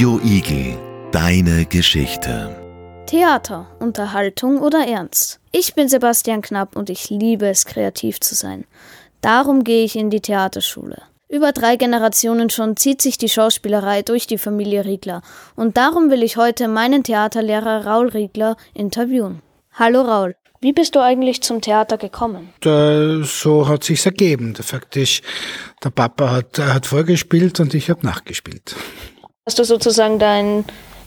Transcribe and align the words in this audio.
Radio 0.00 0.18
Igel, 0.24 0.78
deine 1.12 1.66
Geschichte. 1.66 2.56
Theater, 3.04 3.66
Unterhaltung 3.80 4.62
oder 4.62 4.88
Ernst? 4.88 5.40
Ich 5.52 5.74
bin 5.74 5.90
Sebastian 5.90 6.40
Knapp 6.40 6.74
und 6.74 6.88
ich 6.88 7.10
liebe 7.10 7.46
es, 7.46 7.66
kreativ 7.66 8.18
zu 8.18 8.34
sein. 8.34 8.64
Darum 9.20 9.62
gehe 9.62 9.84
ich 9.84 9.96
in 9.96 10.08
die 10.08 10.22
Theaterschule. 10.22 11.02
Über 11.28 11.52
drei 11.52 11.76
Generationen 11.76 12.48
schon 12.48 12.78
zieht 12.78 13.02
sich 13.02 13.18
die 13.18 13.28
Schauspielerei 13.28 14.00
durch 14.00 14.26
die 14.26 14.38
Familie 14.38 14.86
Riegler 14.86 15.20
und 15.54 15.76
darum 15.76 16.10
will 16.10 16.22
ich 16.22 16.38
heute 16.38 16.66
meinen 16.66 17.04
Theaterlehrer 17.04 17.84
Raul 17.84 18.08
Riegler 18.08 18.56
interviewen. 18.72 19.42
Hallo 19.74 20.00
Raul. 20.00 20.34
Wie 20.62 20.72
bist 20.72 20.94
du 20.94 21.00
eigentlich 21.00 21.42
zum 21.42 21.60
Theater 21.60 21.98
gekommen? 21.98 22.48
Da, 22.60 23.22
so 23.22 23.68
hat 23.68 23.84
sich's 23.84 24.06
ergeben. 24.06 24.54
Der 24.54 24.64
Fakt 24.64 24.96
ist, 24.96 25.20
der 25.84 25.90
Papa 25.90 26.30
hat, 26.30 26.58
hat 26.58 26.86
vorgespielt 26.86 27.60
und 27.60 27.74
ich 27.74 27.90
habe 27.90 28.06
nachgespielt. 28.06 28.74
Hast 29.46 29.58
du 29.58 29.64
sozusagen 29.64 30.18
dein 30.18 30.64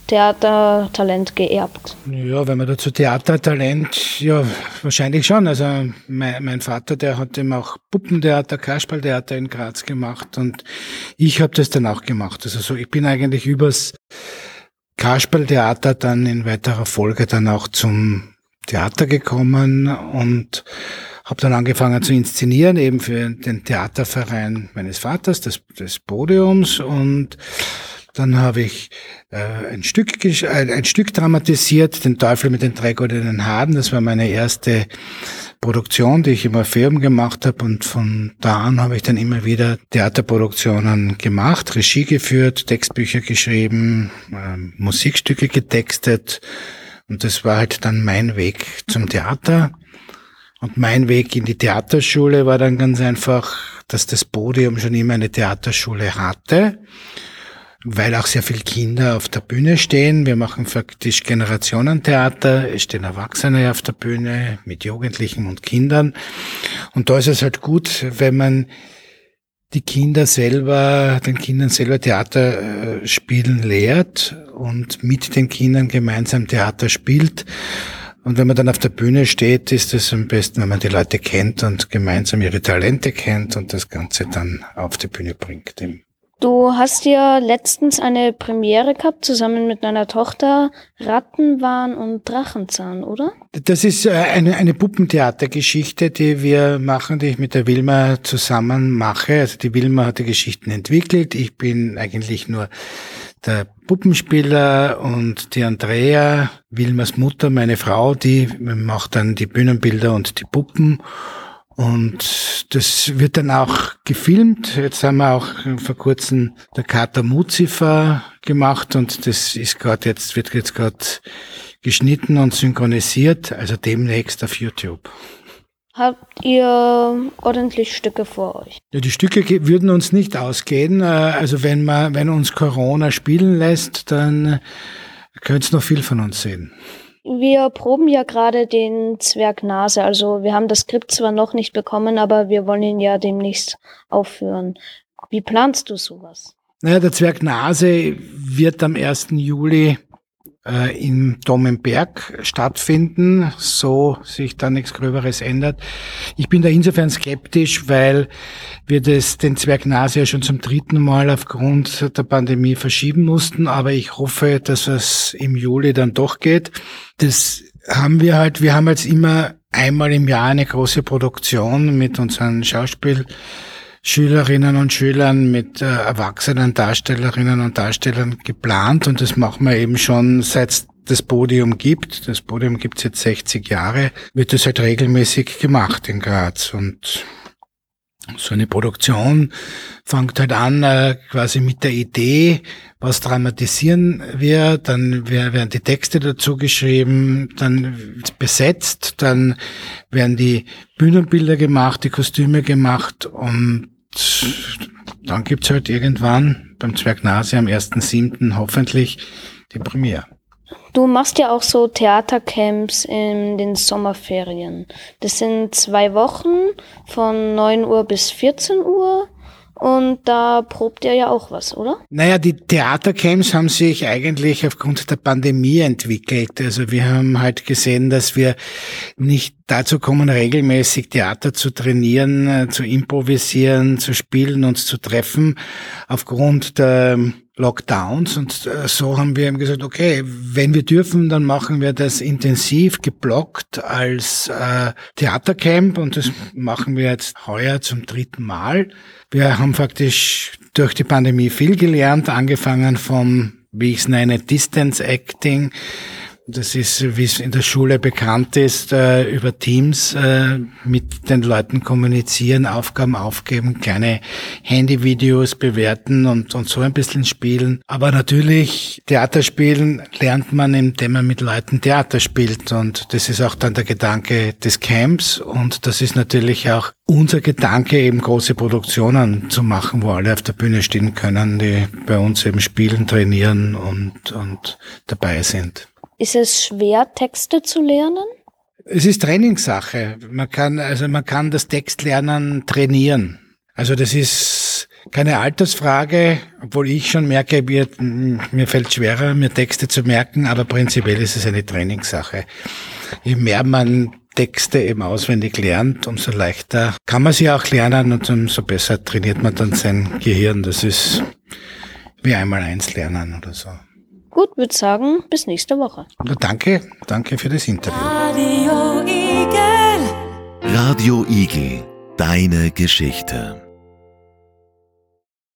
Theatertalent 0.08 1.36
geerbt? 1.36 1.96
Ja, 2.12 2.46
wenn 2.48 2.58
man 2.58 2.68
dazu 2.68 2.92
Theatertalent, 2.92 4.20
ja, 4.20 4.44
wahrscheinlich 4.82 5.26
schon. 5.26 5.48
Also 5.48 5.64
mein, 6.08 6.44
mein 6.44 6.62
Vater, 6.62 6.96
der 6.96 7.18
hat 7.18 7.38
eben 7.38 7.54
auch 7.54 7.78
Puppentheater, 7.92 8.58
Kasperltheater 8.58 9.38
in 9.38 9.50
Graz 9.50 9.86
gemacht 9.86 10.38
und 10.38 10.64
ich 11.18 11.42
habe 11.42 11.56
das 11.56 11.70
dann 11.70 11.86
auch 11.86 12.02
gemacht. 12.02 12.42
Also 12.44 12.60
so, 12.60 12.76
ich 12.76 12.90
bin 12.90 13.06
eigentlich 13.06 13.46
übers 13.46 13.94
Kasperltheater 14.98 15.94
dann 15.94 16.26
in 16.26 16.46
weiterer 16.46 16.86
Folge 16.86 17.28
dann 17.28 17.48
auch 17.48 17.68
zum 17.68 18.34
Theater 18.66 19.06
gekommen 19.06 19.88
und 19.88 20.64
habe 21.26 21.40
dann 21.40 21.54
angefangen 21.54 22.04
zu 22.04 22.14
inszenieren, 22.14 22.76
eben 22.76 23.00
für 23.00 23.30
den 23.30 23.64
Theaterverein 23.64 24.70
meines 24.74 25.00
Vaters, 25.00 25.40
des, 25.40 25.62
des 25.80 26.00
Podiums. 26.00 26.80
Und 26.80 27.38
dann 28.14 28.38
habe 28.38 28.62
ich 28.62 28.90
äh, 29.32 29.38
ein, 29.72 29.84
Stück, 29.84 30.24
äh, 30.24 30.48
ein 30.48 30.86
Stück 30.86 31.14
dramatisiert, 31.14 32.06
Den 32.06 32.18
Teufel 32.18 32.50
mit 32.50 32.62
den 32.62 32.74
drei 32.74 32.94
goldenen 32.94 33.46
Haaren. 33.46 33.74
Das 33.74 33.92
war 33.92 34.02
meine 34.02 34.30
erste 34.30 34.86
Produktion, 35.62 36.24
die 36.24 36.32
ich 36.32 36.46
im 36.46 36.56
Orpheum 36.56 37.00
gemacht 37.00 37.46
habe. 37.46 37.66
Und 37.66 37.86
von 37.86 38.34
da 38.40 38.62
an 38.64 38.80
habe 38.80 38.96
ich 38.96 39.02
dann 39.02 39.18
immer 39.18 39.46
wieder 39.46 39.78
Theaterproduktionen 39.90 41.18
gemacht, 41.18 41.76
Regie 41.76 42.06
geführt, 42.06 42.68
Textbücher 42.68 43.22
geschrieben, 43.22 44.12
äh, 44.32 44.58
Musikstücke 44.78 45.48
getextet 45.48 46.42
und 47.10 47.24
das 47.24 47.44
war 47.44 47.58
halt 47.58 47.86
dann 47.86 48.04
mein 48.04 48.36
Weg 48.36 48.66
zum 48.88 49.10
Theater. 49.10 49.72
Und 50.62 50.78
mein 50.78 51.10
Weg 51.10 51.36
in 51.36 51.46
die 51.46 51.58
Theaterschule 51.58 52.46
war 52.46 52.58
dann 52.58 52.78
ganz 52.78 53.02
einfach, 53.02 53.84
dass 53.88 54.08
das 54.08 54.24
Podium 54.24 54.80
schon 54.80 54.94
immer 54.94 55.16
eine 55.16 55.30
Theaterschule 55.30 56.16
hatte, 56.16 56.80
weil 57.84 58.16
auch 58.16 58.28
sehr 58.28 58.44
viele 58.44 58.62
Kinder 58.62 59.18
auf 59.18 59.28
der 59.28 59.42
Bühne 59.42 59.78
stehen. 59.78 60.26
Wir 60.26 60.36
machen 60.36 60.66
faktisch 60.66 61.24
Generationentheater, 61.24 62.74
es 62.74 62.84
stehen 62.84 63.04
Erwachsene 63.04 63.70
auf 63.70 63.82
der 63.82 63.94
Bühne 63.94 64.60
mit 64.66 64.86
Jugendlichen 64.86 65.48
und 65.48 65.64
Kindern. 65.64 66.14
Und 66.94 67.10
da 67.10 67.18
ist 67.18 67.28
es 67.28 67.42
halt 67.42 67.62
gut, 67.62 68.06
wenn 68.18 68.38
man 68.38 68.68
die 69.74 69.82
Kinder 69.82 70.26
selber, 70.28 71.20
den 71.26 71.38
Kindern 71.38 71.70
selber 71.70 72.00
Theater 72.00 73.02
äh, 73.02 73.08
spielen 73.08 73.64
lehrt 73.64 74.36
und 74.56 75.04
mit 75.04 75.36
den 75.36 75.50
Kindern 75.50 75.88
gemeinsam 75.88 76.48
Theater 76.48 76.90
spielt. 76.90 77.46
Und 78.24 78.38
wenn 78.38 78.48
man 78.48 78.56
dann 78.56 78.70
auf 78.70 78.78
der 78.78 78.90
Bühne 78.90 79.26
steht, 79.26 79.72
ist 79.72 79.94
es 79.94 80.14
am 80.14 80.28
besten, 80.28 80.62
wenn 80.62 80.70
man 80.70 80.80
die 80.80 80.88
Leute 80.88 81.20
kennt 81.20 81.64
und 81.64 81.90
gemeinsam 81.90 82.42
ihre 82.42 82.62
Talente 82.62 83.12
kennt 83.12 83.58
und 83.58 83.74
das 83.74 83.90
Ganze 83.90 84.28
dann 84.32 84.64
auf 84.76 84.98
die 84.98 85.08
Bühne 85.08 85.34
bringt. 85.34 85.74
Du 86.44 86.74
hast 86.74 87.06
ja 87.06 87.38
letztens 87.38 88.02
eine 88.02 88.34
Premiere 88.34 88.96
gehabt, 88.96 89.24
zusammen 89.24 89.66
mit 89.66 89.82
deiner 89.82 90.08
Tochter, 90.08 90.72
Rattenwahn 91.00 91.96
und 91.96 92.28
Drachenzahn, 92.28 93.06
oder? 93.06 93.32
Das 93.54 93.86
ist 93.86 94.06
äh, 94.06 94.12
eine, 94.12 94.58
eine 94.58 94.74
Puppentheatergeschichte, 94.74 96.12
die 96.12 96.44
wir 96.44 96.80
machen, 96.80 97.18
die 97.18 97.28
ich 97.28 97.40
mit 97.40 97.54
der 97.54 97.66
Wilma 97.66 98.22
zusammen 98.24 98.92
mache. 98.92 99.40
Also 99.40 99.58
die 99.58 99.74
Wilma 99.74 100.08
hat 100.08 100.20
die 100.20 100.26
Geschichten 100.26 100.70
entwickelt. 100.70 101.34
Ich 101.34 101.58
bin 101.58 101.98
eigentlich 101.98 102.50
nur 102.50 102.68
der 103.46 103.66
Puppenspieler 103.88 105.00
und 105.00 105.56
die 105.56 105.64
Andrea, 105.64 106.52
Wilmas 106.70 107.16
Mutter, 107.16 107.52
meine 107.52 107.78
Frau, 107.78 108.16
die 108.16 108.50
macht 108.60 109.16
dann 109.16 109.36
die 109.36 109.48
Bühnenbilder 109.48 110.14
und 110.14 110.42
die 110.42 110.46
Puppen. 110.52 111.02
Und 111.76 112.66
das 112.70 113.18
wird 113.18 113.38
dann 113.38 113.50
auch 113.50 113.96
gefilmt. 114.06 114.76
Jetzt 114.76 115.04
haben 115.04 115.18
wir 115.18 115.32
auch 115.32 115.48
vor 115.78 115.96
kurzem 115.96 116.54
der 116.76 116.84
Kater 116.84 117.24
Muzifer 117.24 118.24
gemacht 118.42 118.96
und 118.96 119.26
das 119.26 119.56
ist 119.56 119.80
gerade 119.80 120.10
jetzt, 120.10 120.36
wird 120.36 120.54
jetzt 120.54 120.76
gerade 120.76 120.98
geschnitten 121.82 122.38
und 122.38 122.54
synchronisiert, 122.54 123.52
also 123.52 123.76
demnächst 123.76 124.44
auf 124.44 124.60
YouTube. 124.60 125.10
Habt 125.96 126.44
ihr 126.44 127.32
ordentlich 127.38 127.96
Stücke 127.96 128.26
vor 128.26 128.66
euch? 128.66 128.80
Ja, 128.92 129.00
die 129.00 129.12
Stücke 129.12 129.68
würden 129.68 129.92
uns 129.92 130.12
nicht 130.12 130.36
ausgehen. 130.36 131.02
Äh, 131.02 131.04
also 131.04 131.62
wenn 131.62 131.86
man, 131.86 132.16
wenn 132.16 132.30
uns 132.30 132.54
Corona 132.54 133.12
spielen 133.12 133.60
lässt, 133.60 134.10
dann 134.10 134.60
könnt 135.42 135.72
ihr 135.72 135.76
noch 135.76 135.84
viel 135.84 136.02
von 136.02 136.20
uns 136.20 136.42
sehen. 136.42 136.72
Wir 137.24 137.70
proben 137.70 138.10
ja 138.10 138.24
gerade 138.24 138.68
den 138.68 139.20
Zwerg 139.20 139.64
Nase. 139.64 140.04
Also 140.04 140.44
wir 140.44 140.54
haben 140.54 140.68
das 140.68 140.82
Skript 140.82 141.12
zwar 141.12 141.32
noch 141.32 141.54
nicht 141.54 141.72
bekommen, 141.72 142.18
aber 142.18 142.50
wir 142.50 142.68
wollen 142.68 142.84
ihn 142.84 143.00
ja 143.00 143.18
demnächst 143.18 143.78
aufführen. 144.10 144.76
Wie 145.30 145.42
planst 145.42 145.90
du 145.90 145.96
sowas? 145.96 146.56
Naja, 146.82 147.00
der 147.00 147.14
Zwerg 147.14 147.42
Nase 147.42 148.18
wird 148.20 148.84
am 148.84 148.98
1. 148.98 149.28
Juli 149.32 149.98
äh, 150.66 150.98
im 151.06 151.40
Domenberg 151.44 152.40
stattfinden, 152.44 153.52
so 153.58 154.18
sich 154.24 154.58
da 154.58 154.70
nichts 154.70 154.94
Gröberes 154.94 155.42
ändert. 155.42 155.82
Ich 156.38 156.50
bin 156.50 156.62
da 156.62 156.70
insofern 156.70 157.10
skeptisch, 157.10 157.88
weil 157.88 158.30
wir 158.88 159.02
das, 159.02 159.38
den 159.38 159.58
Zwerg 159.58 159.86
Nase 159.86 160.20
ja 160.20 160.26
schon 160.26 160.42
zum 160.42 160.62
dritten 160.62 161.00
Mal 161.00 161.30
aufgrund 161.30 162.18
der 162.18 162.24
Pandemie 162.24 162.76
verschieben 162.76 163.24
mussten, 163.24 163.68
aber 163.68 163.92
ich 163.92 164.18
hoffe, 164.18 164.60
dass 164.60 164.88
es 164.88 165.34
im 165.34 165.56
Juli 165.56 165.94
dann 165.94 166.14
doch 166.14 166.40
geht. 166.40 166.72
Das 167.18 167.64
haben 167.90 168.22
wir 168.22 168.38
halt, 168.38 168.62
wir 168.62 168.74
haben 168.74 168.88
jetzt 168.88 169.06
immer 169.06 169.56
einmal 169.72 170.14
im 170.14 170.28
Jahr 170.28 170.48
eine 170.48 170.66
große 170.66 171.04
Produktion 171.04 171.98
mit 171.98 172.20
unseren 172.20 172.64
Schauspiel 172.64 173.26
Schülerinnen 174.06 174.76
und 174.76 174.92
Schülern 174.92 175.50
mit 175.50 175.82
äh, 175.82 175.86
erwachsenen 175.86 176.74
Darstellerinnen 176.74 177.62
und 177.62 177.78
Darstellern 177.78 178.38
geplant. 178.44 179.08
Und 179.08 179.22
das 179.22 179.38
machen 179.38 179.66
wir 179.66 179.78
eben 179.78 179.98
schon 179.98 180.42
seit 180.42 180.86
das 181.06 181.22
Podium 181.22 181.78
gibt. 181.78 182.28
Das 182.28 182.42
Podium 182.42 182.78
gibt's 182.78 183.04
jetzt 183.04 183.22
60 183.22 183.68
Jahre, 183.70 184.12
wird 184.34 184.52
das 184.52 184.66
halt 184.66 184.82
regelmäßig 184.82 185.58
gemacht 185.60 186.10
in 186.10 186.20
Graz. 186.20 186.74
Und 186.74 187.26
so 188.38 188.54
eine 188.54 188.68
Produktion 188.68 189.54
fängt 190.04 190.38
halt 190.38 190.52
an 190.52 190.84
äh, 190.84 191.18
quasi 191.30 191.62
mit 191.62 191.84
der 191.84 191.92
Idee, 191.92 192.62
was 193.00 193.22
dramatisieren 193.22 194.24
wir, 194.36 194.78
dann 194.78 195.30
werden 195.30 195.70
die 195.70 195.80
Texte 195.80 196.20
dazu 196.20 196.56
geschrieben, 196.56 197.50
dann 197.58 198.22
besetzt, 198.40 199.16
dann 199.22 199.56
werden 200.10 200.38
die 200.38 200.66
Bühnenbilder 200.98 201.58
gemacht, 201.58 202.04
die 202.04 202.10
Kostüme 202.10 202.64
gemacht 202.64 203.26
und 203.26 203.93
dann 205.24 205.44
gibt's 205.44 205.70
halt 205.70 205.90
irgendwann 205.90 206.76
beim 206.80 206.96
Zwerg 206.96 207.24
Nase 207.24 207.58
am 207.58 207.66
1.7. 207.66 208.58
hoffentlich 208.58 209.18
die 209.74 209.80
Premiere. 209.80 210.26
Du 210.94 211.08
machst 211.08 211.40
ja 211.40 211.52
auch 211.52 211.64
so 211.64 211.88
Theatercamps 211.88 213.06
in 213.06 213.58
den 213.58 213.76
Sommerferien. 213.76 214.86
Das 215.22 215.40
sind 215.40 215.74
zwei 215.74 216.14
Wochen 216.14 216.56
von 217.08 217.56
9 217.56 217.84
Uhr 217.84 218.04
bis 218.04 218.30
14 218.30 218.80
Uhr. 218.80 219.28
Und 219.76 220.20
da 220.26 220.62
probt 220.62 221.04
ihr 221.04 221.14
ja 221.14 221.30
auch 221.30 221.52
was, 221.52 221.76
oder? 221.76 221.98
Naja, 222.10 222.38
die 222.38 222.56
Theatercamps 222.56 223.54
haben 223.54 223.70
sich 223.70 224.08
eigentlich 224.08 224.66
aufgrund 224.68 225.10
der 225.10 225.16
Pandemie 225.16 225.80
entwickelt. 225.80 226.62
Also 226.62 226.92
wir 226.92 227.10
haben 227.10 227.42
halt 227.42 227.66
gesehen, 227.66 228.10
dass 228.10 228.36
wir 228.36 228.56
nicht 229.18 229.56
dazu 229.68 230.00
kommen, 230.00 230.30
regelmäßig 230.30 231.10
Theater 231.10 231.54
zu 231.54 231.72
trainieren, 231.72 232.48
äh, 232.48 232.70
zu 232.70 232.84
improvisieren, 232.84 233.98
zu 233.98 234.14
spielen, 234.14 234.64
uns 234.64 234.86
zu 234.86 234.98
treffen, 234.98 235.56
aufgrund 236.08 236.78
der 236.78 237.18
Lockdowns 237.56 238.36
und 238.36 238.66
äh, 238.66 238.88
so 238.88 239.18
haben 239.18 239.36
wir 239.36 239.48
eben 239.48 239.60
gesagt, 239.60 239.84
okay, 239.84 240.24
wenn 240.26 240.74
wir 240.74 240.84
dürfen, 240.84 241.30
dann 241.30 241.44
machen 241.44 241.82
wir 241.82 241.94
das 241.94 242.20
intensiv 242.20 243.02
geblockt 243.02 243.84
als 243.84 244.48
äh, 244.48 244.94
Theatercamp 245.16 246.00
und 246.00 246.18
das 246.18 246.32
machen 246.54 246.98
wir 246.98 247.12
jetzt 247.12 247.46
heuer 247.46 247.80
zum 247.80 248.08
dritten 248.08 248.44
Mal. 248.44 248.90
Wir 249.30 249.60
haben 249.60 249.76
faktisch 249.76 250.54
durch 250.74 250.96
die 250.96 251.04
Pandemie 251.04 251.52
viel 251.52 251.76
gelernt, 251.76 252.28
angefangen 252.28 252.98
vom, 252.98 253.54
wie 253.72 253.92
ich 253.92 254.00
es 254.00 254.08
nenne, 254.08 254.40
Distance 254.40 255.04
Acting, 255.04 255.72
Das 256.46 256.76
ist, 256.76 257.16
wie 257.16 257.24
es 257.24 257.40
in 257.40 257.52
der 257.52 257.62
Schule 257.62 258.00
bekannt 258.00 258.58
ist, 258.58 258.92
äh, 258.92 259.24
über 259.30 259.58
Teams 259.58 260.14
äh, 260.14 260.60
mit 260.84 261.30
den 261.30 261.42
Leuten 261.42 261.86
kommunizieren, 261.86 262.66
Aufgaben 262.66 263.16
aufgeben, 263.16 263.80
kleine 263.80 264.20
Handyvideos 264.62 265.56
bewerten 265.56 266.26
und, 266.26 266.54
und 266.54 266.68
so 266.68 266.82
ein 266.82 266.92
bisschen 266.92 267.24
spielen. 267.24 267.82
Aber 267.88 268.12
natürlich, 268.12 269.02
Theaterspielen 269.06 270.04
lernt 270.20 270.52
man, 270.52 270.74
indem 270.74 271.14
man 271.14 271.26
mit 271.26 271.40
Leuten 271.40 271.80
Theater 271.80 272.20
spielt. 272.20 272.74
Und 272.74 273.14
das 273.14 273.30
ist 273.30 273.40
auch 273.40 273.56
dann 273.56 273.74
der 273.74 273.86
Gedanke 273.86 274.54
des 274.54 274.82
Camps. 274.82 275.38
Und 275.38 275.88
das 275.88 276.02
ist 276.02 276.18
natürlich 276.18 276.70
auch 276.70 276.92
unser 277.06 277.40
Gedanke, 277.40 278.02
eben 278.02 278.20
große 278.20 278.54
Produktionen 278.54 279.50
zu 279.50 279.64
machen, 279.64 280.02
wo 280.02 280.12
alle 280.12 280.34
auf 280.34 280.42
der 280.42 280.54
Bühne 280.54 280.84
stehen 280.84 281.14
können, 281.14 281.58
die 281.58 281.88
bei 282.06 282.18
uns 282.18 282.46
eben 282.46 282.60
spielen, 282.60 283.08
trainieren 283.08 283.76
und, 283.76 284.34
und 284.34 284.78
dabei 285.08 285.42
sind. 285.42 285.88
Ist 286.18 286.36
es 286.36 286.66
schwer, 286.66 287.08
Texte 287.16 287.62
zu 287.62 287.82
lernen? 287.82 288.24
Es 288.86 289.06
ist 289.06 289.22
Trainingssache. 289.22 290.18
Man 290.30 290.50
kann, 290.50 290.80
also 290.80 291.08
man 291.08 291.24
kann 291.24 291.52
das 291.52 291.68
Textlernen 291.68 292.66
trainieren. 292.66 293.40
Also 293.76 293.96
das 293.96 294.14
ist 294.14 294.88
keine 295.12 295.40
Altersfrage, 295.40 296.38
obwohl 296.62 296.90
ich 296.90 297.10
schon 297.10 297.28
merke, 297.28 297.62
mir, 297.64 297.88
mir 298.00 298.68
fällt 298.68 298.94
schwerer, 298.94 299.34
mir 299.34 299.50
Texte 299.50 299.88
zu 299.88 300.04
merken, 300.04 300.46
aber 300.46 300.66
prinzipiell 300.66 301.22
ist 301.22 301.36
es 301.36 301.46
eine 301.46 301.66
Trainingssache. 301.66 302.46
Je 303.24 303.36
mehr 303.36 303.64
man 303.64 304.16
Texte 304.36 304.82
eben 304.82 305.02
auswendig 305.02 305.58
lernt, 305.58 306.08
umso 306.08 306.32
leichter 306.32 306.96
kann 307.06 307.24
man 307.24 307.34
sie 307.34 307.50
auch 307.52 307.66
lernen 307.68 308.12
und 308.12 308.30
umso 308.30 308.64
besser 308.64 309.04
trainiert 309.04 309.42
man 309.44 309.56
dann 309.56 309.74
sein 309.74 310.20
Gehirn. 310.20 310.64
Das 310.64 310.84
ist 310.84 311.24
wie 312.24 312.36
einmal 312.36 312.62
eins 312.62 312.96
lernen 312.96 313.36
oder 313.38 313.54
so. 313.54 313.70
Gut, 314.34 314.58
würde 314.58 314.76
sagen, 314.76 315.24
bis 315.30 315.46
nächste 315.46 315.78
Woche. 315.78 316.08
Danke, 316.40 316.82
danke 317.06 317.38
für 317.38 317.50
das 317.50 317.68
Interview. 317.68 318.00
Radio 318.00 319.02
Igel. 319.06 320.74
Radio 320.76 321.24
Igel, 321.30 321.84
deine 322.18 322.72
Geschichte. 322.72 323.62